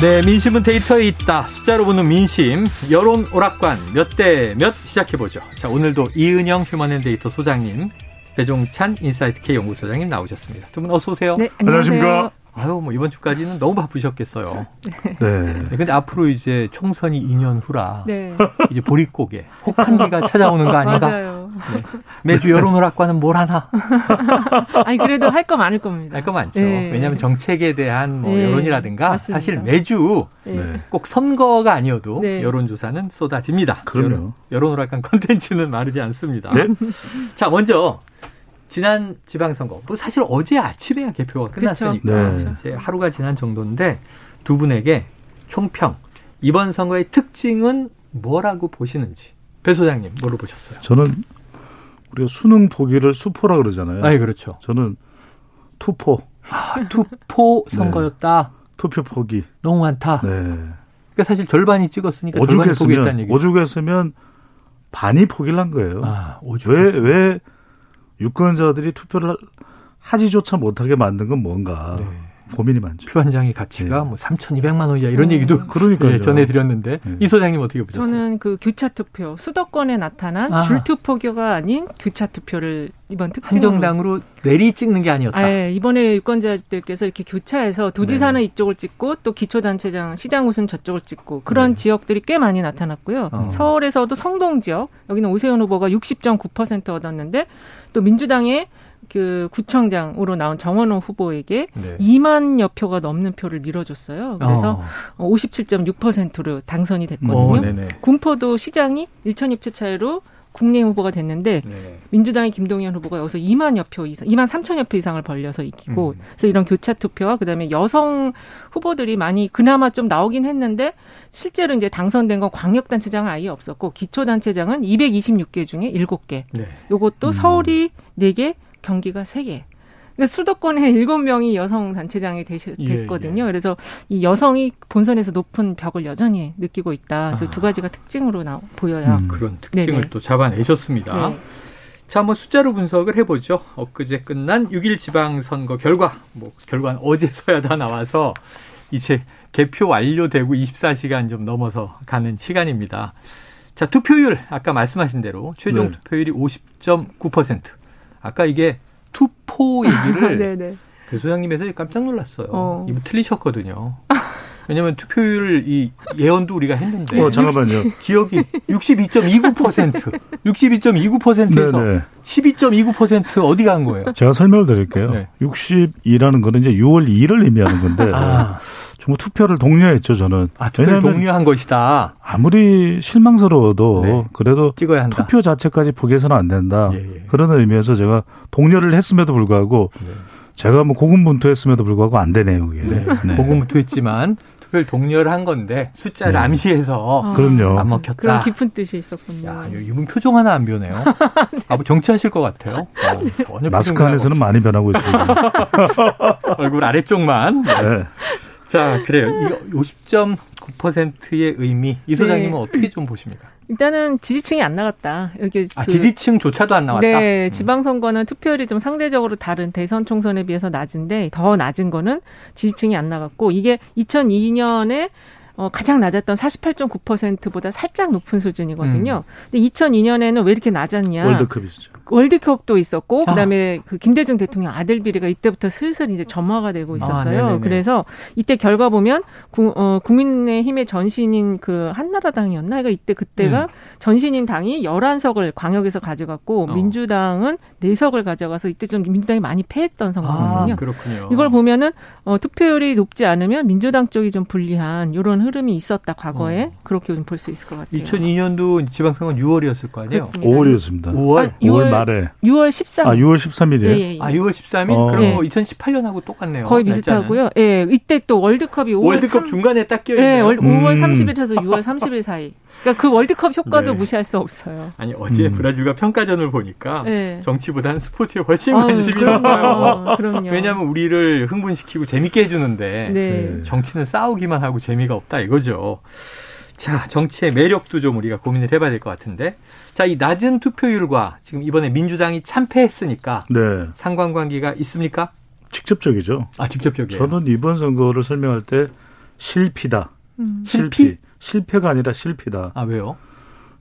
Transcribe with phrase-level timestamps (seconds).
[0.00, 1.42] 네, 민심은 데이터에 있다.
[1.44, 5.40] 숫자로 보는 민심, 여론 오락관 몇 대 몇 시작해보죠.
[5.56, 7.90] 자, 오늘도 이은영 휴먼앤데이터 소장님,
[8.34, 10.68] 배종찬 인사이트 K 연구소장님 나오셨습니다.
[10.72, 11.36] 두 분 어서 오세요.
[11.36, 12.30] 네, 안녕하십니까.
[12.54, 14.66] 아유, 뭐 이번 주까지는 너무 바쁘셨겠어요.
[14.84, 15.16] 네.
[15.20, 15.76] 네.
[15.76, 18.34] 근데 앞으로 이제 총선이 2년 후라 네.
[18.70, 21.08] 이제 보릿고개 혹한기가 찾아오는 거 아닌가?
[21.08, 21.50] 맞아요.
[21.74, 21.82] 네.
[22.22, 23.68] 매주 여론오락관은 뭘 하나?
[24.84, 26.14] 아니 그래도 할 거 많을 겁니다.
[26.16, 26.60] 할 거 많죠.
[26.60, 26.90] 네.
[26.92, 28.44] 왜냐하면 정책에 대한 뭐 네.
[28.44, 29.40] 여론이라든가 맞습니다.
[29.40, 30.80] 사실 매주 네.
[30.90, 32.42] 꼭 선거가 아니어도 네.
[32.42, 33.82] 여론조사는 쏟아집니다.
[33.84, 34.32] 그럼요.
[34.52, 36.50] 여론오락관 컨텐츠는 마르지 않습니다.
[37.36, 37.98] 자, 먼저
[38.70, 42.52] 지난 지방선거, 뭐 사실 어제 아침에야 개표가 끝났으니까 네.
[42.52, 44.00] 이제 하루가 지난 정도인데
[44.44, 45.06] 두 분에게
[45.48, 45.96] 총평
[46.40, 49.32] 이번 선거의 특징은 뭐라고 보시는지
[49.64, 50.80] 배 소장님 뭐로 보셨어요?
[50.80, 51.24] 저는
[52.12, 54.04] 우리가 수능 보기를 수포라 그러잖아요.
[54.04, 54.58] 아, 그렇죠.
[54.62, 54.96] 저는
[55.80, 56.22] 투포.
[56.50, 57.76] 아, 투포 네.
[57.76, 58.52] 선거였다.
[58.52, 58.60] 네.
[58.76, 59.44] 투표 포기.
[59.62, 60.20] 너무 많다.
[60.22, 60.30] 네.
[60.30, 64.12] 그러니까 사실 절반이 찍었으니까 오죽했으면 오죽했으면
[64.92, 66.02] 반이 포기를 한 거예요.
[66.04, 67.04] 아, 오죽했으면.
[67.04, 67.40] 왜, 왜
[68.20, 69.36] 유권자들이 투표를
[69.98, 72.06] 하지조차 못하게 만든 건 뭔가 네.
[72.56, 73.06] 고민이 많죠.
[73.08, 74.04] 표 한 장의 가치가 네.
[74.08, 77.16] 뭐 3,200만 원이야 이런 어, 얘기도 그러니까 네, 전해드렸는데 네.
[77.20, 78.10] 이 소장님 어떻게 보셨어요?
[78.10, 80.60] 저는 그 교차 투표 수도권에 나타난 아.
[80.60, 85.42] 줄투표교가 아닌 교차 투표를 이번 특징 한정당으로 내리 찍는 게 아니었다.
[85.42, 88.44] 네, 이번에 유권자들께서 이렇게 교차해서 도지사는 네.
[88.44, 91.74] 이쪽을 찍고 또 기초단체장 시장 우선 저쪽을 찍고 그런 네.
[91.82, 93.30] 지역들이 꽤 많이 나타났고요.
[93.32, 93.48] 어.
[93.50, 97.46] 서울에서도 성동 지역 여기는 오세훈 후보가 60.9% 얻었는데
[97.92, 98.68] 또 민주당의
[99.10, 101.96] 그 구청장으로 나온 정원호 후보에게 네.
[101.98, 104.38] 2만여 표가 넘는 표를 밀어줬어요.
[104.38, 104.80] 그래서
[105.16, 105.28] 어.
[105.28, 107.36] 57.6%로 당선이 됐거든요.
[107.36, 110.22] 어, 군포도 시장이 1천여 표 차이로
[110.52, 111.98] 국내 후보가 됐는데 네.
[112.10, 116.20] 민주당의 김동연 후보가 여기서 2만여 표 이상, 2만 3천여 표 이상을 벌려서 이기고 음.
[116.32, 118.32] 그래서 이런 교차 투표와 그다음에 여성
[118.72, 120.92] 후보들이 많이 그나마 좀 나오긴 했는데
[121.30, 126.44] 실제로 이제 당선된 건 광역단체장은 아예 없었고 기초단체장은 226개 중에 7개.
[126.52, 126.68] 네.
[126.90, 127.32] 요것도 음.
[127.32, 129.64] 서울이 4개, 경기가 3개.
[130.16, 133.42] 그러니까 수도권에 일곱 명이 여성 단체장이 되시, 예, 됐거든요.
[133.42, 133.50] 예, 예.
[133.50, 133.76] 그래서
[134.08, 137.28] 이 여성이 본선에서 높은 벽을 여전히 느끼고 있다.
[137.28, 137.50] 그래서 아.
[137.50, 139.18] 두 가지가 특징으로 나, 보여요.
[139.22, 139.28] 음.
[139.28, 140.08] 그런 특징을 네네.
[140.10, 141.28] 또 잡아내셨습니다.
[141.28, 141.36] 네.
[142.06, 143.60] 자, 한번 숫자로 분석을 해보죠.
[143.76, 148.34] 엊그제 끝난 6일 지방선거 결과, 뭐, 결과는 어제서야 다 나와서
[148.90, 153.14] 이제 개표 완료되고 24시간 좀 넘어서 가는 시간입니다.
[153.76, 155.92] 자, 투표율, 아까 말씀하신 대로 최종 네.
[155.92, 157.79] 투표율이 50.9%.
[158.20, 158.78] 아까 이게
[159.12, 160.76] 투포 얘기를 네, 네.
[161.08, 162.48] 배 소장님에서 깜짝 놀랐어요.
[162.50, 162.86] 어.
[162.88, 163.96] 이분 틀리셨거든요.
[164.68, 167.20] 왜냐하면 투표율 이 예언도 우리가 했는데.
[167.20, 167.90] 어, 잠깐만요.
[168.00, 168.36] 기억이
[168.68, 172.02] 62.29%, 62.29%에서 네네.
[172.22, 174.12] 12.29% 어디 간 거예요?
[174.12, 175.10] 제가 설명을 드릴게요.
[175.10, 175.28] 네.
[175.42, 178.12] 62라는 거는 이제 6월 2일을 의미하는 건데.
[178.14, 178.60] 아.
[179.00, 180.48] 정말 투표를 독려했죠 저는.
[180.58, 182.14] 아, 투표를 독려한 것이다.
[182.22, 184.24] 아무리 실망스러워도 네.
[184.32, 185.16] 그래도 찍어야 한다.
[185.24, 186.90] 투표 자체까지 포기해서는 안 된다.
[186.92, 187.24] 예, 예.
[187.28, 190.10] 그런 의미에서 제가 독려를 했음에도 불구하고 네.
[190.54, 192.68] 제가 뭐 고군분투했음에도 불구하고 안 되네요.
[192.68, 192.82] 그게.
[192.82, 193.06] 네.
[193.24, 193.36] 네.
[193.36, 196.38] 고군분투했지만 투표를 독려를 한 건데 숫자를 네.
[196.38, 197.78] 암시해서 아, 그럼요.
[197.78, 198.14] 안 먹혔다.
[198.16, 199.48] 그런 깊은 뜻이 있었군요.
[199.48, 201.02] 야, 이분 표정 하나 안 변해요.
[201.52, 201.60] 네.
[201.68, 202.76] 아, 뭐 정치하실 것 같아요.
[202.76, 205.26] 어, 전혀 마스크 안에서는 많이 변하고 있어요.
[206.58, 207.64] 얼굴 아래쪽만.
[208.70, 208.98] 네.
[208.98, 209.28] 자, 그래요.
[209.42, 212.56] 이거 50.9%의 의미 이 소장님은 네.
[212.56, 213.48] 어떻게 좀 보십니까?
[213.68, 215.32] 일단은 지지층이 안 나갔다.
[215.40, 217.06] 여기 아, 그, 지지층조차도 안 나왔다.
[217.06, 217.52] 네, 음.
[217.52, 222.20] 지방선거는 투표율이 좀 상대적으로 다른 대선 총선에 비해서 낮은데 더 낮은 거는
[222.56, 225.10] 지지층이 안 나갔고 이게 2002년에
[225.56, 229.24] 어, 가장 낮았던 48.9%보다 살짝 높은 수준이거든요.
[229.26, 229.50] 음.
[229.50, 231.26] 근데 2002년에는 왜 이렇게 낮았냐?
[231.26, 231.92] 월드컵이죠.
[232.10, 233.30] 월드컵도 있었고 아.
[233.30, 237.46] 그다음에 그 김대중 대통령 아들 비리가 이때부터 슬슬 이제 점화가 되고 아, 있었어요.
[237.46, 238.04] 아, 그래서
[238.36, 242.68] 이때 결과 보면 구, 어, 국민의힘의 전신인 그 한나라당이었나?
[242.68, 243.66] 그러니까 이때 그때가 음.
[243.98, 246.74] 전신인 당이 11석을 광역에서 가져갔고 어.
[246.74, 250.74] 민주당은 4석을 가져가서 이때 좀 민주당이 많이 패했던 선거거든요.
[250.74, 251.28] 아, 그렇군요.
[251.32, 251.92] 이걸 보면은
[252.24, 256.70] 어, 투표율이 높지 않으면 민주당 쪽이 좀 불리한 이런 흐름이 있었다 과거에 어.
[256.82, 258.02] 그렇게 좀 볼 수 있을 것 같아요.
[258.02, 260.24] 2002년도 지방선거 6월이었을 거 아니에요?
[260.24, 261.12] 그렇습니다.
[261.12, 261.14] 5월이었습니다.
[261.14, 261.52] 5월?
[261.62, 263.06] 6월 말에 6월 13일.
[263.06, 263.86] 아, 6월 13일이에요?
[263.86, 264.18] 예, 예, 예.
[264.20, 264.90] 아, 6월 13일?
[264.90, 265.06] 어.
[265.10, 266.66] 그럼 뭐 2018년하고 똑같네요.
[266.66, 267.50] 거의 비슷하고요.
[267.56, 269.46] 예, 이때 또 월드컵이 5월 월드컵 3...
[269.46, 270.46] 중간에 딱 껴있네요.
[270.50, 271.64] 예, 5월 30일에서 음.
[271.64, 272.52] 6월 30일 사이.
[272.82, 273.98] 그러니까 그 월드컵 효과도 네.
[273.98, 274.92] 무시할 수 없어요.
[274.96, 275.52] 아니, 어제 음.
[275.52, 277.40] 브라질과 평가전을 보니까 네.
[277.44, 280.16] 정치보다는 스포츠에 훨씬 관심이 많아요.
[280.16, 280.50] 그럼요.
[280.50, 283.62] 왜냐하면 우리를 흥분시키고 재밌게 해주는데 네.
[283.64, 286.00] 정치는 싸우기만 하고 재미가 없다 이거죠.
[286.80, 289.54] 자, 정치의 매력도 좀 우리가 고민을 해봐야 될 것 같은데.
[289.92, 293.58] 자, 이 낮은 투표율과 지금 이번에 민주당이 참패했으니까 네.
[293.92, 295.30] 상관관계가 있습니까?
[295.70, 296.48] 직접적이죠.
[296.56, 297.18] 아, 직접적이에요.
[297.18, 298.86] 저는 이번 선거를 설명할 때
[299.36, 300.08] 실피다.
[300.38, 300.62] 음.
[300.66, 301.18] 실피?
[301.38, 302.72] 실패가 아니라 실피다.
[302.74, 303.18] 아, 왜요?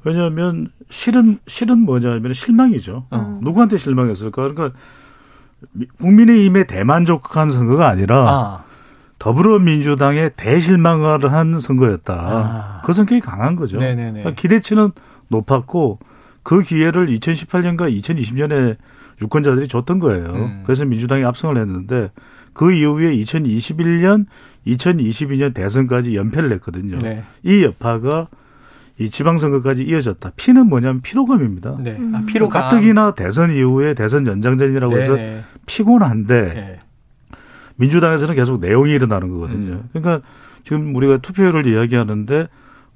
[0.03, 3.05] 왜냐하면 실은 실은 뭐냐면 실망이죠.
[3.11, 3.39] 어.
[3.41, 4.41] 누구한테 실망했을까?
[4.51, 4.77] 그러니까
[5.99, 8.63] 국민의힘에 대만족한 선거가 아니라 아.
[9.19, 12.13] 더불어민주당의 대실망을 한 선거였다.
[12.13, 12.81] 아.
[12.85, 13.77] 그 성격이 강한 거죠.
[13.77, 14.91] 그러니까 기대치는
[15.27, 15.99] 높았고
[16.43, 18.77] 그 기회를 2018년과 2020년에
[19.21, 20.25] 유권자들이 줬던 거예요.
[20.31, 20.61] 음.
[20.63, 22.09] 그래서 민주당이 압승을 했는데
[22.53, 24.25] 그 이후에 2021년,
[24.65, 26.97] 2022년 대선까지 연패를 했거든요.
[26.97, 27.23] 네.
[27.43, 28.27] 이 여파가
[28.97, 30.31] 이 지방선거까지 이어졌다.
[30.35, 31.77] 피는 뭐냐면 피로감입니다.
[31.79, 31.97] 네.
[32.13, 32.63] 아, 피로감.
[32.63, 35.43] 가뜩이나 대선 이후에 대선 연장전이라고 해서 네.
[35.65, 36.79] 피곤한데 네.
[37.79, 39.73] 민주당에서는 계속 내용이 일어나는 거거든요.
[39.73, 39.89] 음.
[39.93, 40.25] 그러니까
[40.63, 42.47] 지금 우리가 투표율을 이야기하는데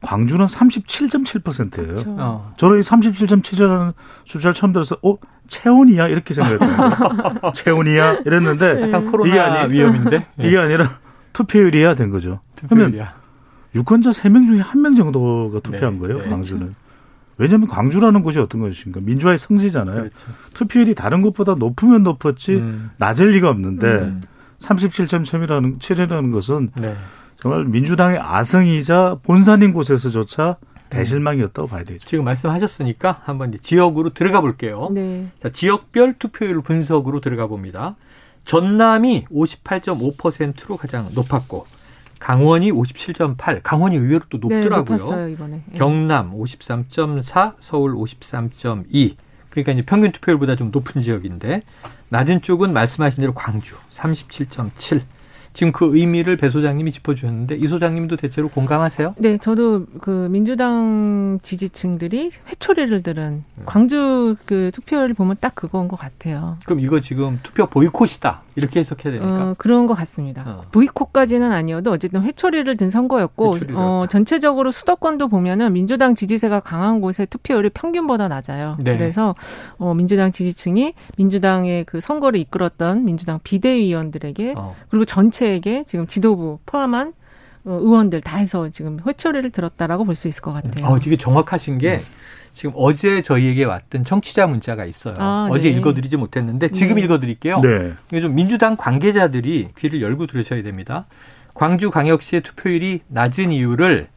[0.02, 1.88] 광주는 37.7%예요.
[1.88, 2.16] 그렇죠.
[2.20, 2.54] 어.
[2.58, 3.94] 저는 이 37.7이라는
[4.26, 7.54] 숫자를 처음 들어서 어 체온이야 이렇게 생각했거든요.
[7.56, 10.90] 체온이야 이랬는데 코로나 이게 아니, 위험인데 이게 아니라
[11.32, 12.42] 투표율이야 된 거죠.
[12.58, 12.90] 투표율이야.
[12.90, 13.14] 그러면
[13.76, 16.18] 유권자 3명 중에 1명 정도가 투표한 네, 거예요.
[16.20, 16.30] 네.
[16.30, 16.76] 광주는.
[17.38, 19.96] 왜냐하면 광주라는 곳이 어떤 것인가 민주화의 성지잖아요.
[19.96, 20.16] 그렇죠.
[20.54, 22.92] 투표율이 다른 곳보다 높으면 높았지 음.
[22.98, 24.22] 낮을 리가 없는데 음.
[24.64, 26.96] 37.7이라는 7이라는 것은 네.
[27.40, 30.58] 정말 민주당의 아성이자 본산인 곳에서조차
[30.90, 32.06] 대실망이었다고 봐야 되죠.
[32.08, 34.90] 지금 말씀하셨으니까 한번 이제 지역으로 들어가 볼게요.
[34.94, 35.28] 네.
[35.42, 37.96] 자, 지역별 투표율 분석으로 들어가 봅니다.
[38.46, 41.66] 전남이 58.5%로 가장 높았고
[42.20, 44.98] 강원이 57.8, 강원이 의외로 또 네, 높더라고요.
[44.98, 45.64] 네, 높았어요, 이번에.
[45.74, 45.78] 예.
[45.78, 49.16] 경남 53.4, 서울 53.2.
[49.50, 51.64] 그러니까 이제 평균 투표율보다 좀 높은 지역인데
[52.14, 55.02] 낮은 쪽은 말씀하신 대로 광주 37.7.
[55.54, 59.16] 지금 그 의미를 배 소장님이 짚어주셨는데 이 소장님도 대체로 공감하세요?
[59.18, 63.64] 네, 저도 그 민주당 지지층들이 회초리를 들은 음.
[63.66, 66.58] 광주 그 투표를 보면 딱 그건 것 같아요.
[66.66, 69.44] 그럼 이거 지금 투표 보이콧이다 이렇게 해석해야 됩니까?
[69.44, 70.44] 어, 그런 것 같습니다.
[70.46, 70.62] 어.
[70.72, 77.70] 보이콧까지는 아니어도 어쨌든 회초리를 든 선거였고 어, 전체적으로 수도권도 보면은 민주당 지지세가 강한 곳의 투표율이
[77.70, 78.78] 평균보다 낮아요.
[78.80, 78.98] 네.
[78.98, 79.36] 그래서
[79.78, 84.76] 어, 민주당 지지층이 민주당의 그 선거를 이끌었던 민주당 비대위원들에게 어.
[84.90, 87.14] 그리고 전체 전체에게 지금 지도부 포함한
[87.66, 90.86] 어, 의원들 다 해서 지금 회초리를 들었다라고 볼 수 있을 것 같아요.
[90.86, 92.04] 어, 되게 정확하신 게 네.
[92.54, 95.16] 지금 어제 저희에게 왔던 청취자 문자가 있어요.
[95.18, 95.78] 아, 어제 네.
[95.78, 97.02] 읽어드리지 못했는데 지금 네.
[97.04, 97.60] 읽어드릴게요.
[97.62, 97.94] 네.
[98.10, 101.06] 이게 좀 민주당 관계자들이 귀를 열고 들으셔야 됩니다.
[101.56, 104.08] 광주광역시의 투표율이 낮은 이유를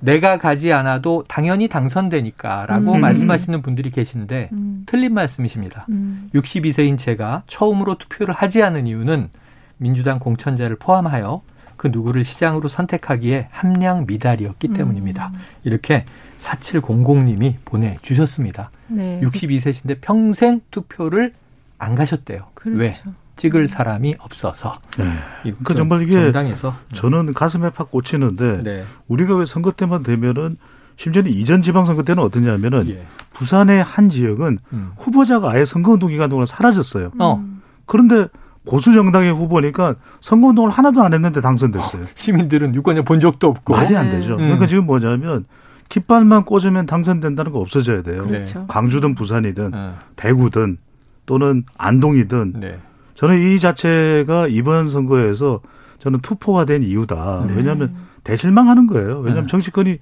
[0.00, 3.00] 내가 가지 않아도 당연히 당선되니까라고 음.
[3.00, 4.84] 말씀하시는 분들이 계신데 음.
[4.86, 5.86] 틀린 말씀이십니다.
[5.88, 6.30] 음.
[6.34, 9.30] 62세인 제가 처음으로 투표를 하지 않은 이유는
[9.76, 11.42] 민주당 공천자를 포함하여
[11.76, 14.74] 그 누구를 시장으로 선택하기에 함량 미달이었기 음.
[14.74, 15.32] 때문입니다.
[15.64, 16.04] 이렇게
[16.48, 18.70] 4700님이 보내주셨습니다.
[18.88, 19.20] 네.
[19.22, 21.34] 62세신데 평생 투표를
[21.78, 22.40] 안 가셨대요.
[22.54, 22.80] 그렇죠.
[22.80, 22.94] 왜?
[23.36, 24.78] 찍을 사람이 없어서.
[24.98, 25.54] 네.
[25.62, 28.84] 그 정말 이게 정당에서 저는 가슴에 팍 꽂히는데 네.
[29.06, 30.56] 우리가 왜 선거 때만 되면은
[30.96, 33.06] 심지어는 이전 지방선거 때는 어떠냐면은 예.
[33.32, 34.90] 부산의 한 지역은 음.
[34.96, 37.12] 후보자가 아예 선거운동 기간 동안 사라졌어요.
[37.20, 37.62] 음.
[37.86, 38.26] 그런데
[38.66, 42.02] 보수 정당의 후보니까 선거운동을 하나도 안 했는데 당선됐어요.
[42.02, 44.32] 어, 시민들은 유권자 본 적도 없고 말이 안 되죠.
[44.34, 44.38] 음.
[44.38, 45.44] 그러니까 지금 뭐냐면
[45.88, 48.26] 깃발만 꽂으면 당선된다는 거 없어져야 돼요.
[48.26, 48.66] 그렇죠.
[48.66, 49.92] 광주든 부산이든 네.
[50.16, 50.78] 대구든
[51.26, 52.78] 또는 안동이든 네.
[53.14, 55.60] 저는 이 자체가 이번 선거에서
[55.98, 57.46] 저는 투표가 된 이유다.
[57.48, 57.54] 네.
[57.56, 59.18] 왜냐하면 대실망하는 거예요.
[59.18, 59.50] 왜냐하면 네.
[59.50, 59.98] 정치권이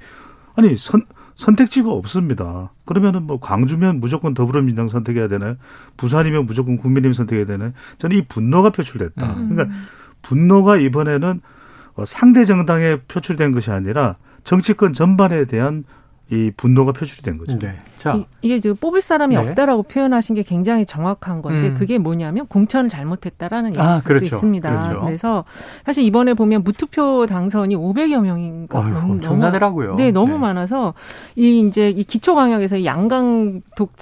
[0.56, 1.02] 아니 선
[1.34, 2.72] 선택지가 없습니다.
[2.86, 5.56] 그러면은 뭐 광주면 무조건 더불어민주당 선택해야 되나요?
[5.98, 7.72] 부산이면 무조건 국민의힘 선택해야 되나요?
[7.98, 9.34] 저는 이 분노가 표출됐다.
[9.34, 9.50] 음.
[9.50, 9.76] 그러니까
[10.22, 11.40] 분노가 이번에는
[11.94, 14.16] 어, 상대 정당에 표출된 것이 아니라
[14.46, 15.82] 정치권 전반에 대한
[16.28, 17.56] 이 분노가 표출이 된 거죠.
[17.58, 17.78] 네.
[17.98, 18.24] 자.
[18.42, 19.40] 이, 게 지금 뽑을 사람이 네.
[19.40, 21.74] 없다라고 표현하신 게 굉장히 정확한 건데 음.
[21.74, 24.24] 그게 뭐냐면 공천을 잘못했다라는 아, 얘기도 그렇죠.
[24.24, 24.70] 있습니다.
[24.70, 25.00] 그렇죠.
[25.04, 25.44] 그래서
[25.84, 30.38] 사실 이번에 보면 무투표 당선이 500여 명인가 어휴, 너무 나더라고요 네, 너무 네.
[30.38, 30.94] 많아서
[31.36, 33.92] 이 이제 이 기초 광역에서 양강 독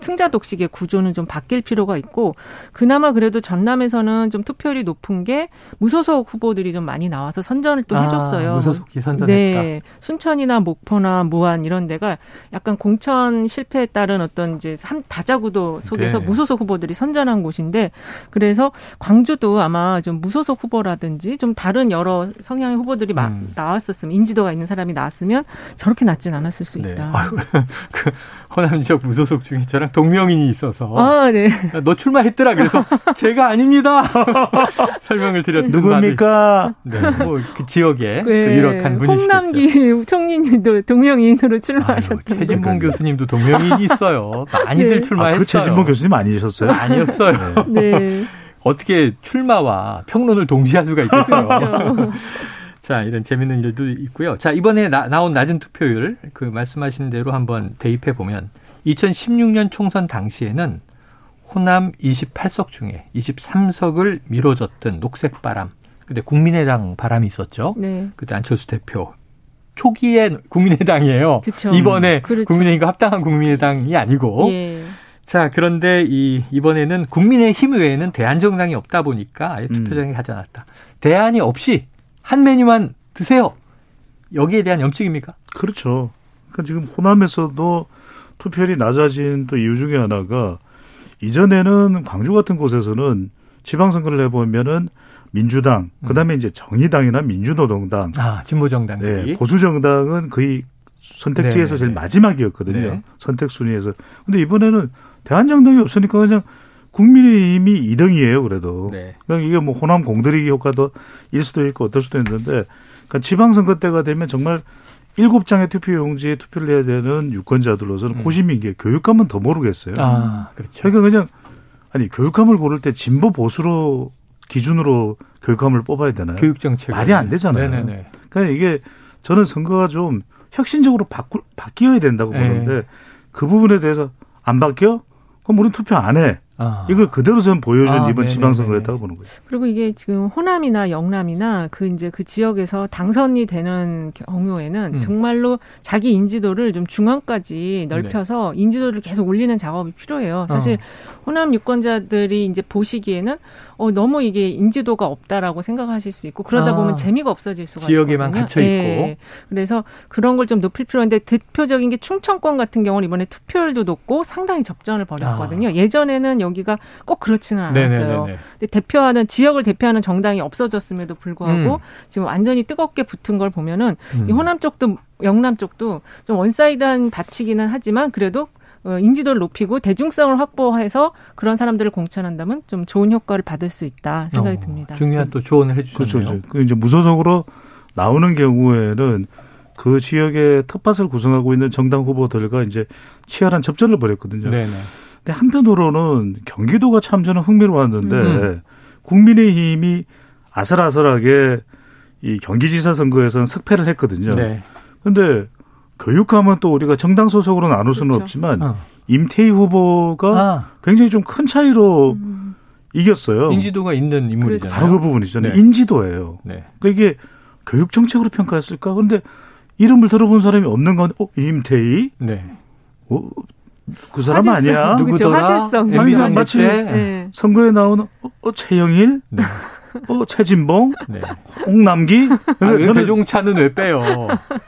[0.00, 2.34] 승자 독식의 구조는 좀 바뀔 필요가 있고
[2.72, 8.02] 그나마 그래도 전남에서는 좀 투표율이 높은 게 무소속 후보들이 좀 많이 나와서 선전을 또 아,
[8.02, 8.54] 해줬어요.
[8.56, 9.26] 무소속이 선전했다.
[9.26, 12.18] 네, 순천이나 목포나 무안 이런 데가
[12.52, 16.24] 약간 공천 실패에 따른 어떤 이제 다자구도 속에서 네.
[16.24, 17.92] 무소속 후보들이 선전한 곳인데
[18.30, 23.52] 그래서 광주도 아마 좀 무소속 후보라든지 좀 다른 여러 성향의 후보들이 음.
[23.54, 25.44] 나왔었으면 인지도가 있는 사람이 나왔으면
[25.76, 26.90] 저렇게 낮진 않았을 수 네.
[26.90, 27.12] 있다.
[27.92, 28.10] 그
[28.54, 31.48] 호남 지역 무소속 중에 저랑 동명인이 있어서 아, 네.
[31.84, 34.02] 너 출마했더라 그래서 제가 아닙니다
[35.02, 36.74] 설명을 드렸던 누굽니까?
[36.82, 38.22] 네, 뭐그 지역에 네.
[38.22, 39.22] 그 유력한 분이시죠.
[39.22, 44.46] 홍남기 총리님도 동명인으로 출마하셨던 최진봉 교수님도 동명인이 있어요.
[44.66, 45.00] 많이들 네.
[45.00, 45.36] 출마했어요.
[45.36, 46.70] 아, 그 최진봉 교수님 아니셨어요?
[46.70, 47.66] 아니었어요.
[47.68, 48.24] 네.
[48.62, 51.48] 어떻게 출마와 평론을 동시할 수가 있겠어요.
[51.48, 52.12] 그렇죠.
[52.82, 54.38] 자, 이런 재밌는 일도 있고요.
[54.38, 58.50] 자, 이번에 나, 나온 낮은 투표율, 그 말씀하신 대로 한번 대입해 보면
[58.86, 60.80] 2016년 총선 당시에는
[61.54, 65.70] 호남 28석 중에 23석을 미뤄줬던 녹색 바람.
[66.06, 67.74] 그때 국민의당 바람이 있었죠.
[67.76, 68.08] 네.
[68.16, 69.12] 그때 안철수 대표.
[69.74, 71.40] 초기에 국민의당이에요.
[71.44, 71.70] 그쵸.
[71.70, 72.46] 이번에 그렇죠.
[72.46, 74.48] 국민의힘과 합당한 국민의당이 아니고.
[74.50, 74.82] 예.
[75.24, 80.14] 자, 그런데 이, 이번에는 국민의힘 외에는 대한정당이 없다 보니까 아예 투표장에 음.
[80.14, 80.66] 가지 않았다.
[80.98, 81.86] 대안이 없이
[82.30, 83.54] 한 메뉴만 드세요.
[84.32, 85.34] 여기에 대한 염증입니까?
[85.56, 86.12] 그렇죠.
[86.52, 87.86] 그러니까 지금 호남에서도
[88.38, 90.60] 투표율이 낮아진 또 이유 중에 하나가
[91.20, 93.32] 이전에는 광주 같은 곳에서는
[93.64, 94.90] 지방선거를 해보면은
[95.32, 96.06] 민주당, 음.
[96.06, 100.62] 그다음에 이제 정의당이나 민주노동당, 아 진보정당들이 네, 보수정당은 거의
[101.00, 101.94] 선택지에서 네, 제일 네.
[101.94, 102.90] 마지막이었거든요.
[102.90, 103.02] 네.
[103.18, 103.92] 선택 순위에서.
[104.24, 104.90] 근데 이번에는
[105.24, 106.42] 대한정당이 없으니까 그냥
[106.90, 108.88] 국민의힘이 2등이에요, 그래도.
[108.90, 109.14] 네.
[109.26, 110.90] 그러니까 이게 뭐 호남 공들이기 효과도
[111.30, 112.64] 일 수도 있고 어떨 수도 있는데,
[113.08, 114.60] 그러니까 지방선거 때가 되면 정말
[115.16, 118.24] 일곱 장의 투표용지에 투표를 해야 되는 유권자들로서는 음.
[118.24, 119.94] 고심인 게 교육감은 더 모르겠어요.
[119.98, 120.82] 아, 그렇죠.
[120.82, 121.28] 그러니까 그냥
[121.92, 124.12] 아니 교육감을 고를 때 진보 보수로
[124.48, 126.36] 기준으로 교육감을 뽑아야 되나요?
[126.36, 127.68] 교육 정책 말이 안 되잖아요.
[127.68, 128.06] 네네네.
[128.28, 128.80] 그러니까 이게
[129.22, 132.48] 저는 선거가 좀 혁신적으로 바꾸, 바뀌어야 된다고 네.
[132.48, 132.86] 보는데
[133.32, 134.10] 그 부분에 대해서
[134.42, 135.02] 안 바뀌어?
[135.44, 136.38] 그럼 우리는 투표 안 해.
[136.62, 136.86] 아.
[136.90, 138.28] 이걸 그대로 전 보여준 아, 이번 네네네.
[138.28, 139.30] 지방선거였다고 보는 거예요.
[139.46, 145.00] 그리고 이게 지금 호남이나 영남이나 그 이제 그 지역에서 당선이 되는 경우에는 음.
[145.00, 148.60] 정말로 자기 인지도를 좀 중앙까지 넓혀서 네.
[148.60, 150.46] 인지도를 계속 올리는 작업이 필요해요.
[150.50, 151.19] 사실 어.
[151.26, 153.38] 호남 유권자들이 이제 보시기에는
[153.78, 158.30] 어, 너무 이게 인지도가 없다라고 생각하실 수 있고 그러다 아, 보면 재미가 없어질 수가 지역에만
[158.30, 159.16] 갇혀 있고 네.
[159.48, 164.64] 그래서 그런 걸 좀 높일 필요한데 대표적인 게 충청권 같은 경우는 이번에 투표율도 높고 상당히
[164.64, 165.68] 접전을 벌였거든요.
[165.68, 165.72] 아.
[165.72, 168.00] 예전에는 여기가 꼭 그렇지는 않았어요.
[168.00, 168.38] 네네네네.
[168.58, 171.78] 근데 대표하는 지역을 대표하는 정당이 없어졌음에도 불구하고 음.
[172.08, 174.26] 지금 완전히 뜨겁게 붙은 걸 보면은 음.
[174.28, 178.46] 이 호남 쪽도 영남 쪽도 좀 one-side한 밭이기는 하지만 그래도 어,
[178.84, 184.60] 인지도를 높이고 대중성을 확보해서 그런 사람들을 공천한다면 좀 좋은 효과를 받을 수 있다 생각이 어,
[184.60, 184.94] 듭니다.
[184.94, 186.30] 중요한 또 조언을 해주셨네요.
[186.30, 186.48] 그렇죠.
[186.48, 187.44] 그 이제 무소속으로
[187.94, 189.26] 나오는 경우에는
[189.76, 192.84] 그 지역의 텃밭을 구성하고 있는 정당 후보들과 이제
[193.26, 194.50] 치열한 접전을 벌였거든요.
[194.50, 194.70] 네네.
[195.18, 198.60] 근데 한편으로는 경기도가 참 저는 흥미로웠는데 음.
[199.02, 200.04] 국민의힘이
[200.52, 201.60] 아슬아슬하게
[202.22, 204.34] 이 경기지사 선거에서는 석패를 했거든요.
[204.34, 204.62] 네.
[205.02, 205.46] 근데
[206.00, 208.24] 교육하면 또 우리가 정당 소속으로 나눌 수는 그렇죠.
[208.24, 208.76] 없지만 어.
[209.06, 210.66] 임태희 후보가 아.
[210.82, 212.54] 굉장히 좀 큰 차이로 음.
[212.92, 213.52] 이겼어요.
[213.52, 214.74] 인지도가 있는 인물이잖아요.
[214.74, 215.40] 바로 그 부분이죠.
[215.40, 215.52] 네.
[215.54, 216.38] 인지도예요.
[216.42, 216.64] 네.
[216.80, 217.16] 그러니까 이게
[217.66, 218.94] 교육 정책으로 평가했을까?
[218.94, 219.20] 그런데
[219.78, 222.10] 이름을 들어본 사람이 없는 건 어, 임태희?
[222.18, 222.44] 네.
[223.08, 223.28] 어,
[224.12, 224.74] 그 사람 화제성.
[224.74, 224.96] 아니야?
[224.96, 225.70] 누구더라?
[225.72, 227.28] 아니, 마치 네.
[227.32, 229.20] 선거에 나오는 어, 어 최영일?
[229.28, 229.42] 네.
[230.08, 231.20] 어, 최진봉, 네.
[231.66, 232.28] 홍남기.
[232.30, 234.02] 아, 저는 배종차는 왜 빼요?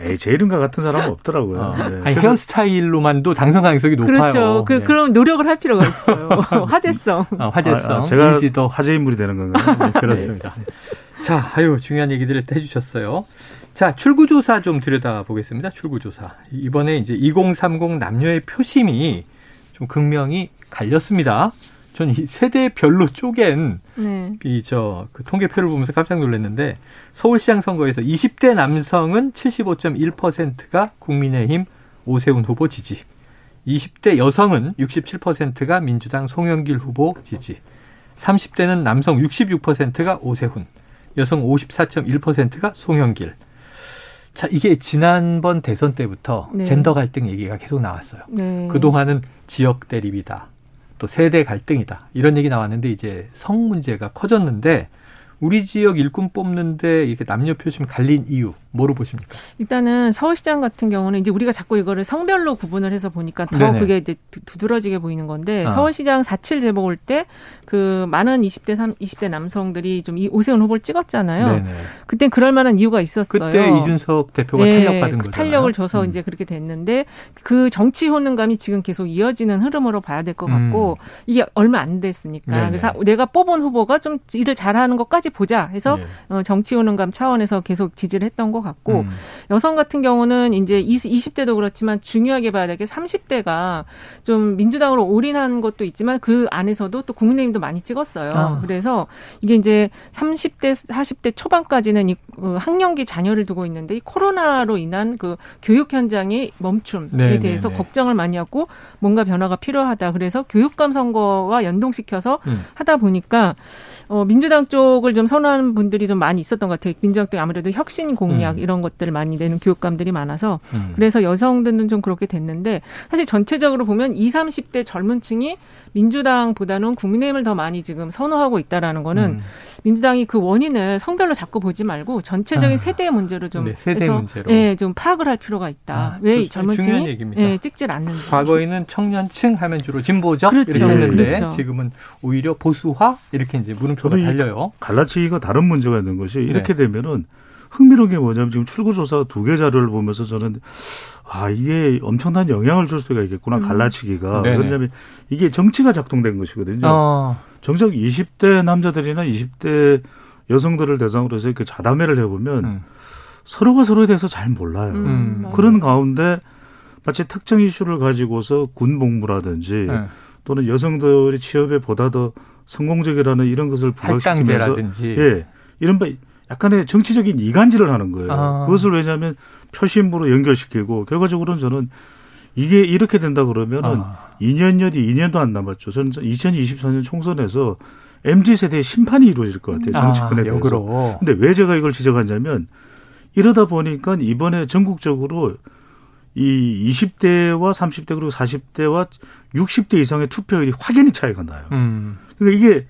[0.01, 1.61] 에이, 제 이름과 같은 사람은 없더라고요.
[1.61, 1.77] 어.
[1.77, 2.01] 네.
[2.05, 4.07] 아니, 헤어스타일로만도 당선 가능성이 높아요.
[4.19, 4.65] 그렇죠.
[4.67, 4.85] 그, 네.
[4.85, 6.29] 그럼 노력을 할 필요가 있어요.
[6.69, 7.27] 화제성.
[7.39, 7.91] 어, 화제성.
[7.91, 8.69] 아, 아, 제가 인지도.
[8.69, 9.77] 화제 인물이 되는 건가요?
[9.79, 10.55] 네, 그렇습니다.
[11.23, 13.25] 자, 아유, 중요한 얘기들을 해주셨어요.
[13.75, 15.71] 자, 출구조사 좀 들여다보겠습니다.
[15.71, 16.29] 출구조사.
[16.51, 19.25] 이번에 이제 2030 남녀의 표심이
[19.73, 21.53] 좀 극명히 갈렸습니다.
[21.93, 24.33] 전이 세대별로 쪼갠 네.
[24.45, 26.77] 이저 그 통계표를 보면서 깜짝 놀랐는데
[27.13, 31.65] 서울시장 선거에서 20대 남성은 75.1%가 국민의힘
[32.05, 33.01] 오세훈 후보 지지.
[33.67, 37.59] 20대 여성은 67%가 민주당 송영길 후보 지지.
[38.17, 40.67] 30대는 남성 66%가 오세훈,
[41.17, 43.35] 여성 54.1%가 송영길.
[44.35, 46.65] 자, 이게 지난번 대선 때부터 네.
[46.65, 48.23] 젠더 갈등 얘기가 계속 나왔어요.
[48.29, 48.67] 네.
[48.69, 50.49] 그동안은 지역 대립이다.
[51.03, 52.11] 또 세대 갈등이다.
[52.15, 54.87] 이런 얘기 나왔는데 이제 성 문제가 커졌는데
[55.43, 59.35] 우리 지역 일꾼 뽑는데 이렇게 남녀 표심 갈린 이유 뭐로 보십니까?
[59.59, 63.81] 일단은 서울시장 같은 경우는 이제 우리가 자꾸 이거를 성별로 구분을 해서 보니까 더 네네.
[63.81, 64.15] 그게 이제
[64.47, 65.71] 두드러지게 보이는 건데 어.
[65.71, 71.47] 서울시장 4.7 재보궐 때그 많은 20대 3, 20대 남성들이 좀 이 오세훈 후보를 찍었잖아요.
[71.49, 71.71] 네네.
[72.07, 73.27] 그때 그럴 만한 이유가 있었어요.
[73.51, 75.31] 그때 이준석 대표가 네, 탄력받은 그 거잖아요.
[75.51, 76.09] 탄력을 줘서 음.
[76.11, 77.07] 이제 그렇게 됐는데
[77.43, 81.05] 그 정치 효능감이 지금 계속 이어지는 흐름으로 봐야 될 것 같고 음.
[81.27, 82.67] 이게 얼마 안 됐으니까 네네.
[82.69, 86.05] 그래서 내가 뽑은 후보가 좀 일을 잘하는 것까지 보자 해서 네.
[86.29, 89.11] 어, 정치 효능감 차원에서 계속 지지를 했던 것 같고 음.
[89.51, 93.85] 여성 같은 경우는 이제 20, 대도 그렇지만 중요하게 봐야 될 게 30대가
[94.25, 98.33] 좀 민주당으로 올인한 것도 있지만 그 안에서도 또 국민의힘도 많이 찍었어요.
[98.33, 98.59] 아.
[98.61, 99.07] 그래서
[99.41, 105.37] 이게 이제 30대 40대 초반까지는 이 어, 학령기 자녀를 두고 있는데 이 코로나로 인한 그
[105.63, 107.79] 교육 현장의 멈춤에 네, 대해서 네, 네.
[107.79, 110.13] 걱정을 많이 하고 뭔가 변화가 필요하다.
[110.13, 112.65] 그래서 교육감 선거와 연동시켜서 음.
[112.75, 113.55] 하다 보니까
[114.09, 116.95] 어, 민주당 쪽을 좀 선호하는 분들이 좀 많이 있었던 것 같아요.
[117.01, 118.59] 민주당 쪽 아무래도 혁신 공약 음.
[118.59, 120.93] 이런 것들을 많이 내는 교육감들이 많아서 음.
[120.95, 125.57] 그래서 여성들은 좀 그렇게 됐는데 사실 전체적으로 보면 20, 30대 젊은 층이
[125.93, 129.41] 민주당보다는 국민의힘을 더 많이 지금 선호하고 있다라는 거는 음.
[129.85, 132.77] 민주당이 그 원인을 성별로 잡고 보지 말고 전체적인 아.
[132.79, 134.51] 세대 문제로 좀 네, 세대 해서 문제로.
[134.53, 135.95] 예, 좀 파악을 할 필요가 있다.
[135.95, 138.31] 아, 왜 젊은 층이 예, 찍질 않는지.
[138.31, 140.71] 과거에는 청년층 하면 주로 진보적 그렇죠.
[140.71, 141.57] 이렇게 했는데 그렇죠.
[141.57, 141.91] 지금은
[142.23, 144.73] 오히려 보수화 이렇게 이제 물음표 표가 달려요.
[144.81, 146.85] 갈라 치기가 다른 문제가 있는 것이 이렇게 네.
[146.87, 147.25] 되면은
[147.71, 150.61] 흥미로운 게 뭐냐면 지금 출구조사 두 개 자료를 보면서 저는
[151.29, 153.63] 아 이게 엄청난 영향을 줄 수가 있겠구나 음.
[153.63, 154.57] 갈라치기가 네네.
[154.59, 154.91] 왜냐하면
[155.31, 156.87] 이게 정치가 작동된 것이거든요.
[156.87, 157.37] 어.
[157.63, 160.03] 정작 20대 남자들이나 20대
[160.51, 162.81] 여성들을 대상으로 해서 이렇게 자담회를 해보면 음.
[163.45, 164.93] 서로가 서로에 대해서 잘 몰라요.
[164.93, 166.41] 음, 그런 가운데
[167.05, 170.05] 마치 특정 이슈를 가지고서 군 복무라든지 네.
[170.45, 172.33] 또는 여성들이 취업에 보다 더
[172.67, 175.47] 성공적이라는 이런 것을 부각시키면서 예
[175.81, 176.07] 이른바
[176.51, 178.33] 약간의 정치적인 이간질을 하는 거예요.
[178.33, 178.67] 아.
[178.67, 179.37] 그것을 왜냐하면
[179.73, 181.91] 표심부로 연결시키고 결과적으로는 저는
[182.55, 184.19] 이게 이렇게 된다 그러면은 아.
[184.41, 185.91] 2년 여디 2년도 안 남았죠.
[185.91, 187.77] 저는 2024년 총선에서
[188.25, 189.93] MZ 세대의 심판이 이루어질 것 같아요.
[189.93, 190.57] 정치권에 아, 대해서.
[190.57, 191.17] 역으로.
[191.19, 192.69] 근데 왜 제가 이걸 지적하냐면
[193.35, 195.57] 이러다 보니까 이번에 전국적으로
[196.35, 199.09] 이 20대와 30대 그리고 40대와
[199.55, 201.65] 60대 이상의 투표율이 확연히 차이가 나요.
[201.73, 202.19] 음.
[202.45, 202.87] 그러니까 이게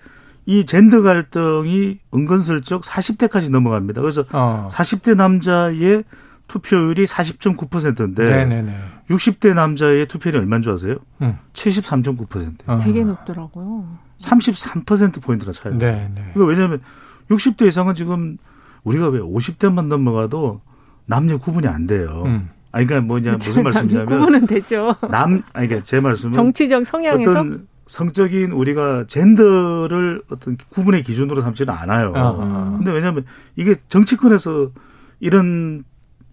[0.47, 4.01] 이 젠더 갈등이 은근슬쩍 40대까지 넘어갑니다.
[4.01, 4.69] 그래서 어.
[4.71, 6.05] 40대 남자의
[6.49, 8.77] 투표율이 40.9%인데 네네네.
[9.09, 10.97] 60대 남자의 투표율이 얼마인 줄 아세요?
[11.21, 11.39] 음.
[11.53, 12.55] 73.9%.
[12.67, 12.77] 어.
[12.77, 13.99] 되게 높더라고요.
[14.21, 15.79] 33% 포인트나 차이가.
[15.79, 16.33] 네네.
[16.35, 16.81] 그 왜냐하면
[17.31, 18.37] 60대 이상은 지금
[18.85, 20.61] 우리가 왜 50대만 넘어가도
[21.07, 22.23] 남녀 구분이 안 돼요.
[22.27, 22.51] 음.
[22.73, 24.97] 아니 그러니까 뭐냐 무슨 말씀이냐면 구분은 되죠.
[25.11, 31.73] 남 아니 그러니까 제 말씀은 정치적 성향에서 어떤 성적인 우리가 젠더를 어떤 구분의 기준으로 삼지는
[31.73, 32.13] 않아요.
[32.15, 32.75] 아.
[32.79, 33.25] 근데 왜냐하면
[33.57, 34.71] 이게 정치권에서
[35.21, 35.85] 이런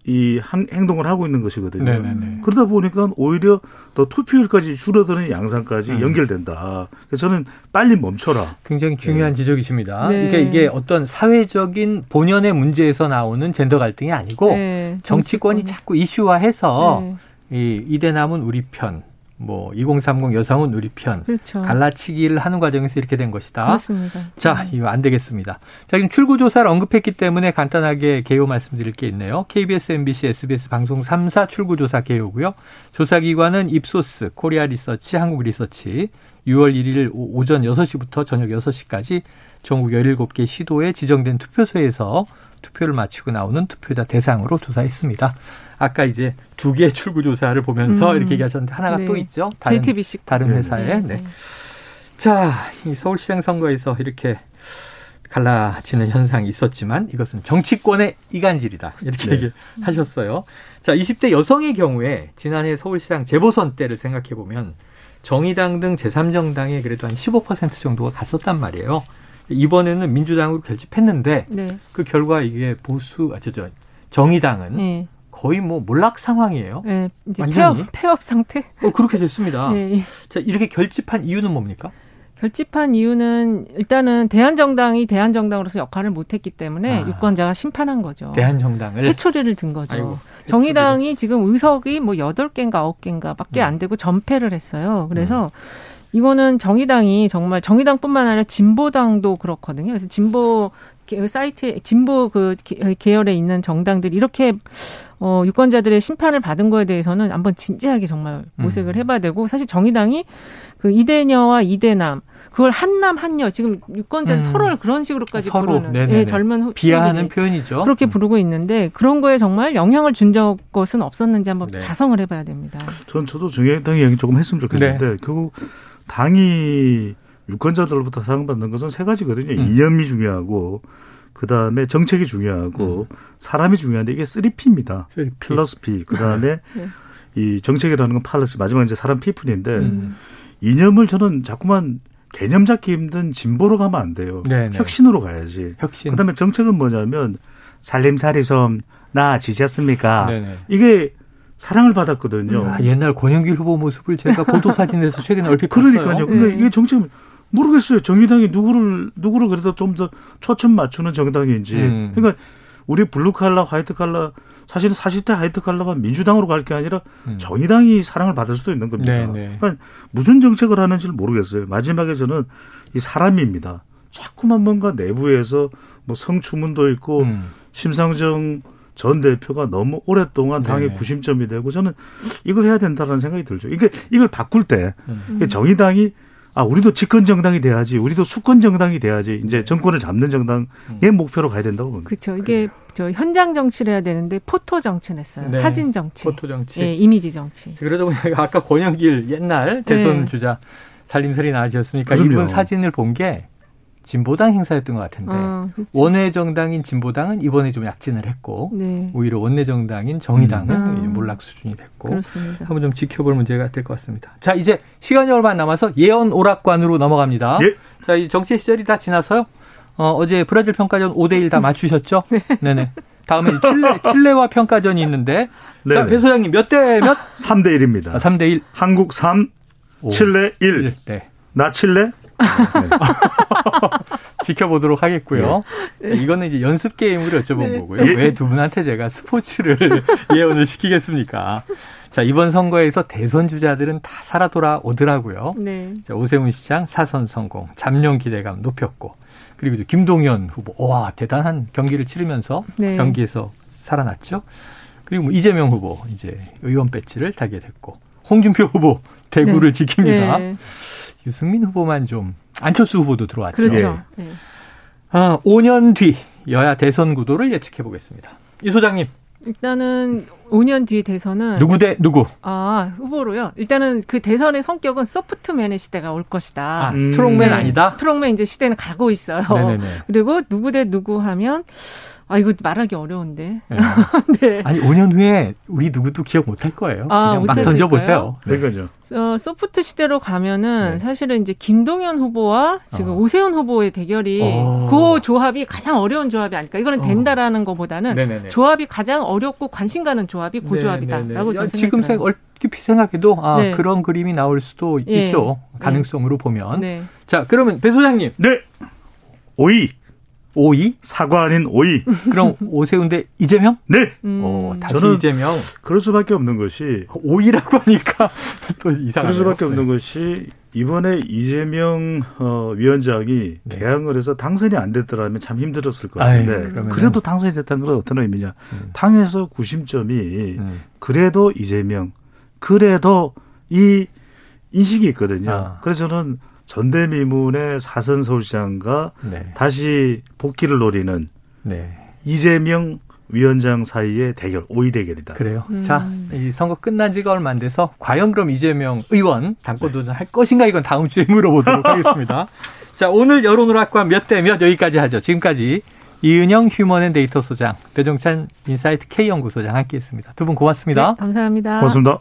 [0.06, 0.40] 이
[0.72, 1.84] 행동을 하고 있는 것이거든요.
[1.84, 2.40] 네네네.
[2.42, 3.60] 그러다 보니까 오히려
[3.94, 6.00] 더 투표율까지 줄어드는 양상까지 음.
[6.00, 6.88] 연결된다.
[7.06, 8.56] 그래서 저는 빨리 멈춰라.
[8.64, 9.36] 굉장히 중요한 네.
[9.36, 10.08] 지적이십니다.
[10.08, 10.26] 네.
[10.26, 14.98] 이게 이게 어떤 사회적인 본연의 문제에서 나오는 젠더 갈등이 아니고 네.
[15.02, 17.16] 정치권이 자꾸 이슈화해서 네.
[17.50, 19.02] 이 이대 남은 우리 편,
[19.42, 21.62] 뭐 2030 여성은 우리 편 그렇죠.
[21.62, 23.64] 갈라치기를 하는 과정에서 이렇게 된 것이다.
[23.64, 24.20] 그렇습니다.
[24.36, 25.58] 자, 이거 안 되겠습니다.
[25.86, 29.46] 자, 지금 출구 조사를 언급했기 때문에 간단하게 개요 말씀드릴 게 있네요.
[29.48, 32.52] KBS, MBC, SBS 방송 3사 출구 조사 개요고요.
[32.92, 36.10] 조사 기관은 입소스, 코리아 리서치, 한국 리서치.
[36.46, 39.22] 6월 1일 오전 6시부터 저녁 6시까지
[39.62, 42.26] 전국 17개 시도에 지정된 투표소에서
[42.60, 45.34] 투표를 마치고 나오는 투표자 대상으로 조사했습니다.
[45.80, 48.16] 아까 이제 두 개의 출구 조사를 보면서 음.
[48.16, 49.06] 이렇게 얘기하셨는데 하나가 네.
[49.06, 49.50] 또 있죠.
[49.58, 51.00] 다른, JTBC 다른 회사에.
[51.00, 51.00] 네.
[51.00, 51.24] 네.
[52.18, 52.52] 자,
[52.84, 54.38] 이 서울시장 선거에서 이렇게
[55.30, 58.92] 갈라지는 현상이 있었지만 이것은 정치권의 이간질이다.
[59.00, 59.50] 이렇게 네.
[59.78, 60.44] 얘기하셨어요.
[60.82, 64.74] 자, 20대 여성의 경우에 지난해 서울시장 재보선 때를 생각해 보면
[65.22, 69.02] 정의당 등 제3정당에 그래도 한 15% 정도가 갔었단 말이에요.
[69.48, 71.78] 이번에는 민주당으로 결집했는데 네.
[71.92, 73.70] 그 결과 이게 보수 아 저저
[74.10, 75.08] 정의당은 네.
[75.40, 76.82] 거의 뭐 몰락 상황이에요.
[76.84, 78.62] 네, 이제 완전히 폐업, 폐업 상태.
[78.82, 79.70] 어 그렇게 됐습니다.
[79.72, 80.02] 네.
[80.28, 81.90] 자 이렇게 결집한 이유는 뭡니까?
[82.38, 87.08] 결집한 이유는 일단은 대한정당이 대한정당으로서 역할을 못했기 때문에 아.
[87.08, 88.32] 유권자가 심판한 거죠.
[88.32, 89.94] 대한정당을 해초리를 든 거죠.
[89.94, 93.64] 아이고, 정의당이 지금 의석이 뭐 여덟 개인가 아홉 개인가밖에 음.
[93.64, 95.06] 안 되고 전패를 했어요.
[95.08, 95.48] 그래서 음.
[96.12, 99.88] 이거는 정의당이 정말 정의당뿐만 아니라 진보당도 그렇거든요.
[99.88, 100.70] 그래서 진보
[101.28, 102.56] 사이트에 진보 그
[102.98, 104.52] 계열에 있는 정당들이 이렇게
[105.18, 108.98] 어 유권자들의 심판을 받은 거에 대해서는 한번 진지하게 정말 모색을 음.
[108.98, 110.24] 해봐야 되고 사실 정의당이
[110.78, 114.42] 그 이대녀와 이대남 그걸 한남 한여 지금 유권자 음.
[114.42, 117.84] 서로를 그런 식으로까지 서로, 부르는 네, 젊은 비하하는 표현이죠.
[117.84, 120.32] 그렇게 부르고 있는데 그런 거에 정말 영향을 준
[120.72, 121.78] 것은 없었는지 한번 네.
[121.80, 122.78] 자성을 해봐야 됩니다.
[123.06, 125.16] 전 저도 정의당이 얘기 조금 했으면 좋겠는데 네.
[125.22, 125.52] 결국
[126.06, 127.14] 당이
[127.50, 129.52] 유권자들로부터 사랑받는 것은 세 가지거든요.
[129.52, 129.58] 음.
[129.58, 130.82] 이념이 중요하고
[131.32, 133.16] 그 다음에 정책이 중요하고 음.
[133.38, 135.08] 사람이 중요한데 이게 3P입니다.
[135.08, 135.32] 3P.
[135.40, 136.04] 플러스 P.
[136.04, 136.88] 그 다음에 네.
[137.34, 140.16] 이 정책이라는 건 팔러스 마지막 이제 사람 피플인데 음.
[140.60, 142.00] 이념을 저는 자꾸만
[142.32, 144.42] 개념 잡기 힘든 진보로 가면 안 돼요.
[144.48, 144.76] 네네.
[144.76, 145.74] 혁신으로 가야지.
[145.78, 146.10] 혁신.
[146.12, 147.38] 그다음에 정책은 뭐냐면
[147.80, 148.80] 살림살이 좀
[149.12, 150.26] 나아지셨습니까?
[150.26, 150.58] 네네.
[150.68, 151.14] 이게
[151.58, 152.66] 사랑을 받았거든요.
[152.66, 155.92] 아, 옛날 권영길 후보 모습을 제가 보도 사진에서 최근에 얼핏 봤어요.
[155.92, 156.26] 그러니까요.
[156.26, 156.54] 근데 네.
[156.56, 157.02] 이게 정책
[157.50, 158.00] 모르겠어요.
[158.00, 160.08] 정의당이 누구를 누구를 그래도 좀 더
[160.40, 161.76] 초점 맞추는 정당인지.
[161.76, 162.12] 음.
[162.14, 162.40] 그러니까
[162.86, 164.32] 우리 블루 칼라, 화이트 칼라
[164.66, 167.38] 사실은 40대 화이트 칼라가 민주당으로 갈 게 아니라 음.
[167.38, 169.12] 정의당이 사랑을 받을 수도 있는 겁니다.
[169.12, 169.32] 네네.
[169.32, 169.56] 네.
[169.60, 169.82] 그러니까
[170.12, 171.66] 무슨 정책을 하는지를 모르겠어요.
[171.66, 172.44] 마지막에 저는
[172.94, 173.82] 이 사람입니다.
[174.12, 175.70] 자꾸만 뭔가 내부에서
[176.04, 177.50] 뭐 성추문도 있고 음.
[177.72, 178.62] 심상정
[178.94, 181.92] 전 대표가 너무 오랫동안 당의 네 구심점이 되고 저는
[182.44, 183.68] 이걸 해야 된다는 생각이 들죠.
[183.68, 185.46] 이게 이걸 바꿀 때 음.
[185.48, 186.12] 정의당이
[186.60, 190.66] 아 우리도 집권 정당이 돼야지, 우리도 수권 정당이 돼야지 이제 정권을 잡는 정당의
[191.04, 191.16] 음.
[191.16, 192.08] 목표로 가야 된다고 봅니다.
[192.08, 192.36] 그렇죠.
[192.36, 195.48] 이게 저 현장 정치를 해야 되는데 포토 정치는 했어요.
[195.50, 195.58] 네.
[195.62, 197.74] 사진 정치, 포토 정치, 예, 이미지 정치.
[197.76, 200.26] 그러다 보니까 아까 권영길 옛날 대선 네.
[200.26, 200.58] 주자
[201.06, 202.14] 살림살이 나으셨습니까?
[202.16, 203.46] 이분 사진을 본 게
[204.14, 209.08] 진보당 행사였던 것 같은데 아, 원외 정당인 진보당은 이번에 좀 약진을 했고 네.
[209.14, 211.04] 오히려 원내 정당인 정의당은 음.
[211.10, 212.64] 아, 몰락 수준이 됐고 그렇습니다.
[212.64, 214.32] 한번 좀 지켜볼 문제가 될 것 같습니다.
[214.40, 217.60] 자 이제 시간이 얼마 안 남아서 예언 오락관으로 넘어갑니다.
[217.62, 217.74] 예?
[218.04, 219.46] 자이 정치 시절이 다 지나서요.
[219.96, 222.24] 어, 어제 브라질 평가전 5대 1 다 맞추셨죠?
[222.30, 222.42] 네.
[222.60, 222.90] 네네.
[223.26, 225.48] 다음에 칠레, 칠레와 평가전이 있는데.
[225.84, 226.00] 네네.
[226.00, 227.16] 자, 배 소장님 몇 대 몇?
[227.36, 228.14] 3대 1입니다.
[228.14, 228.62] 아, 3대 1.
[228.72, 229.48] 한국 3,
[230.02, 230.10] 오.
[230.10, 230.84] 칠레 1.
[230.84, 230.94] 1.
[231.06, 231.28] 네.
[231.52, 232.10] 나 칠레?
[232.40, 232.88] 네.
[234.44, 235.62] 지켜보도록 하겠고요.
[235.98, 236.14] 네.
[236.14, 237.78] 이거는 이제 연습 게임으로 여쭤본 네.
[237.80, 238.06] 거고요.
[238.06, 238.14] 예.
[238.14, 240.02] 왜두 분한테 제가 스포츠를
[240.34, 241.64] 예언을 시키겠습니까?
[242.10, 245.54] 자, 이번 선거에서 대선 주자들은 다 살아 돌아오더라고요.
[245.56, 245.94] 네.
[246.04, 249.14] 자, 오세훈 시장 사선 성공, 잠룡 기대감 높였고,
[249.56, 252.96] 그리고 김동연 후보, 와, 대단한 경기를 치르면서 네.
[252.96, 254.42] 경기에서 살아났죠.
[255.04, 257.98] 그리고 뭐 이재명 후보, 이제 의원 배지를 달게 됐고,
[258.28, 259.00] 홍준표 후보
[259.30, 259.84] 대구를 네.
[259.84, 260.56] 지킵니다.
[261.20, 261.26] 네.
[261.26, 263.56] 유승민 후보만 좀 안철수 후보도 들어왔죠.
[263.56, 264.02] 그렇죠.
[264.16, 264.24] 네.
[264.24, 264.30] 네.
[265.10, 266.16] 아, 5년 뒤
[266.48, 268.30] 여야 대선 구도를 예측해 보겠습니다.
[268.62, 269.06] 이 소장님.
[269.46, 272.26] 일단은 5년 뒤 대선은 누구 대 누구?
[272.42, 273.52] 아 후보로요.
[273.56, 276.62] 일단은 그 대선의 성격은 soft man의 시대가 올 것이다.
[276.62, 277.54] 아, strongman 네.
[277.54, 277.90] 아니다.
[277.90, 279.42] strongman 이제 시대는 가고 있어요.
[279.48, 279.86] 네네네.
[280.06, 281.64] 그리고 누구 대 누구 하면
[282.32, 283.60] 아, 이거 말하기 어려운데.
[283.66, 283.76] 네.
[284.40, 284.62] 네.
[284.64, 287.06] 아니, 5년 후에 우리 누구도 기억 못 할 거예요.
[287.10, 288.36] 아, 그냥 막 던져 보세요.
[288.46, 288.56] 네.
[288.56, 288.88] 그거죠.
[289.12, 290.98] 어, 소프트 시대로 가면은 네.
[291.00, 293.16] 사실은 이제 김동연 후보와 지금 어.
[293.16, 294.86] 오세훈 후보의 대결이 오.
[294.88, 296.78] 그 조합이 가장 어려운 조합이 아닐까.
[296.78, 297.02] 이거는 어.
[297.02, 298.48] 된다라는 것보다는 네네네.
[298.50, 303.70] 조합이 가장 어렵고 관심 가는 조합 이그 조합이다라고 저는 지금 생 얼핏 생각해도 아, 네.
[303.72, 305.26] 그런 그림이 나올 수도 예.
[305.26, 305.60] 있죠.
[305.78, 306.80] 가능성으로 보면.
[306.80, 307.02] 네.
[307.26, 308.32] 자, 그러면 배 소장님.
[308.38, 308.48] 네.
[309.56, 309.90] 오이.
[310.54, 310.96] 오이?
[311.02, 312.02] 사과 아닌 오이.
[312.30, 313.76] 그럼 오세훈 대 이재명?
[313.86, 314.12] 네.
[314.24, 314.42] 음.
[314.44, 315.52] 오, 다시 저는 이재명.
[315.80, 318.30] 그럴 수밖에 없는 것이 오이라고 하니까
[318.82, 319.10] 또 이상하네요.
[319.12, 319.92] 그럴 수밖에 없는 네.
[319.92, 323.78] 것이 이번에 이재명 어, 위원장이 네.
[323.78, 328.18] 개항을 해서 당선이 안 됐더라면 참 힘들었을 것 같은데 아유, 그래도 당선이 됐다는 건 어떤
[328.18, 328.54] 의미냐?
[328.72, 328.90] 음.
[328.92, 330.14] 당에서 구심점이
[330.58, 330.80] 음.
[330.98, 332.12] 그래도 이재명,
[332.60, 333.34] 그래도
[333.68, 334.06] 이
[334.72, 335.50] 인식이 있거든요.
[335.50, 335.78] 아.
[335.82, 339.52] 그래서 저는 전대미문의 4선 서울시장과 네.
[339.56, 341.28] 다시 복귀를 노리는
[341.62, 341.96] 네.
[342.24, 343.00] 이재명
[343.32, 345.34] 위원장 사이의 대결, 오이 대결이다.
[345.34, 345.64] 그래요.
[345.70, 345.82] 음.
[345.82, 350.66] 자, 이 선거 끝난 지가 얼마 안 돼서 과연 그럼 이재명 의원 당권 도전할 것인가
[350.66, 352.46] 이건 다음 주에 물어보도록 하겠습니다.
[352.94, 355.20] 자, 오늘 여론오락관 몇대 몇 여기까지 하죠.
[355.20, 355.82] 지금까지
[356.22, 360.32] 이은영 휴먼앤데이터 소장, 배종찬 인사이트 K연구소장 함께했습니다.
[360.36, 361.12] 두 분 고맙습니다.
[361.12, 361.76] 네, 감사합니다.
[361.80, 362.18] 고맙습니다.